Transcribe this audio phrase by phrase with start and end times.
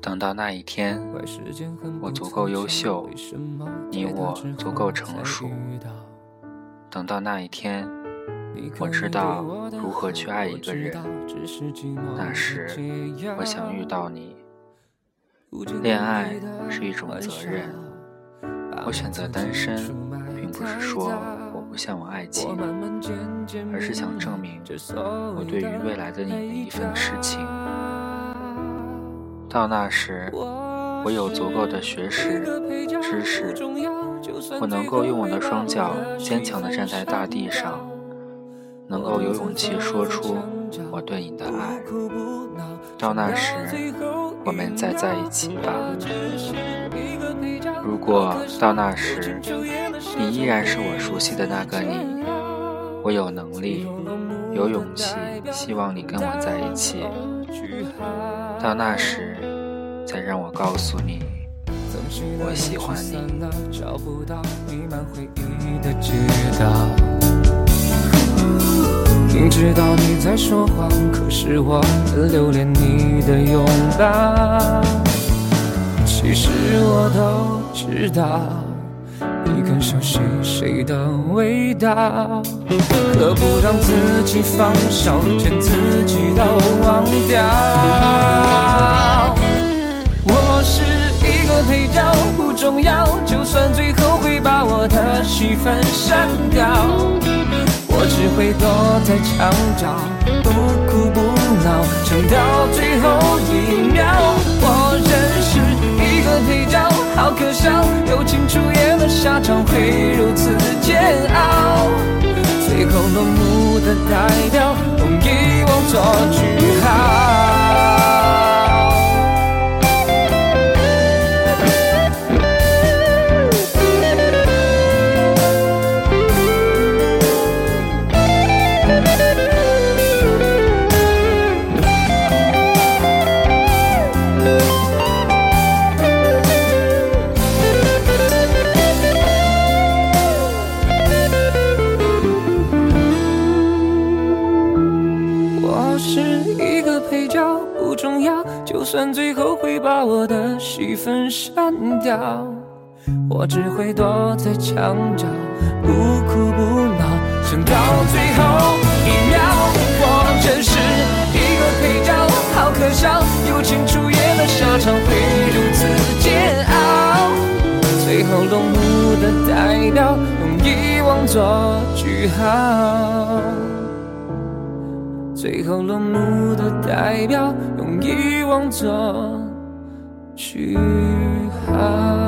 [0.00, 1.00] 等到那一天，
[2.00, 3.08] 我足够优秀，
[3.90, 5.50] 你我足够成熟。
[6.90, 7.88] 等到那一天，
[8.78, 10.96] 我知道如何去爱一个人。
[12.16, 12.66] 那时，
[13.38, 14.36] 我想遇到你。
[15.82, 16.34] 恋爱
[16.70, 17.68] 是一种责任，
[18.86, 19.76] 我选择单身，
[20.34, 21.12] 并不是说
[21.54, 22.56] 我不向往爱情，
[23.72, 24.62] 而是想证明
[25.36, 27.40] 我对于未来的你的一份痴情。
[29.48, 32.40] 到那时，我有足够的学识、
[33.02, 33.54] 知识，
[34.60, 37.78] 我能够用我的双脚坚强地站在大地上，
[38.88, 40.36] 能够有勇气说出
[40.90, 41.82] 我对你的爱。
[43.02, 43.52] 到那时，
[44.44, 45.72] 我们再在一起吧。
[47.82, 49.40] 如果到那时，
[50.16, 52.22] 你依然是我熟悉的那个你，
[53.02, 53.88] 我有能力、
[54.52, 55.16] 有勇气，
[55.50, 57.02] 希望你跟我在一起。
[58.62, 59.36] 到那时，
[60.06, 61.24] 再让我告诉你，
[62.38, 63.18] 我喜欢你。
[69.32, 71.80] 明知道你在说谎，可是我
[72.14, 73.64] 很留恋你的拥
[73.98, 74.82] 抱。
[76.04, 76.50] 其实
[76.82, 78.40] 我都知道，
[79.44, 82.42] 你更熟悉谁的味道。
[83.18, 85.70] 何不让自己放手，连自
[86.04, 86.42] 己都
[86.84, 87.42] 忘掉？
[90.24, 90.82] 我是
[91.26, 92.02] 一个配角，
[92.36, 96.68] 不重要，就算最后会把我的戏份删掉，
[98.36, 99.94] 会躲在墙角，
[100.42, 100.50] 不
[100.90, 101.20] 哭不
[101.64, 103.52] 闹，撑到最后一
[103.92, 104.04] 秒。
[104.60, 104.66] 我
[104.96, 105.10] 认
[105.42, 105.52] 识
[105.98, 106.78] 一个配角，
[107.14, 110.50] 好可笑，友情出演的下场会如此
[110.80, 111.02] 煎
[111.34, 111.88] 熬，
[112.66, 116.00] 最后落幕的代表，用遗忘做
[116.32, 116.40] 句
[116.80, 117.41] 号。
[148.02, 152.44] 重要就算最后会把我的戏份删掉，
[153.30, 155.24] 我只会躲在墙角，
[155.84, 155.92] 不
[156.26, 157.06] 哭不闹，
[157.44, 157.76] 撑到
[158.10, 158.42] 最后
[159.06, 159.38] 一秒。
[160.02, 160.04] 我
[160.42, 160.76] 真是
[161.30, 162.12] 一个配角，
[162.56, 165.06] 好可笑，友情出演的下场会
[165.54, 165.86] 如此
[166.18, 167.30] 煎熬。
[168.04, 173.71] 最后落幕的代表，用遗忘做句号。
[175.42, 179.40] 最后落幕的代表，用遗忘做
[180.36, 180.78] 句
[181.66, 182.21] 号。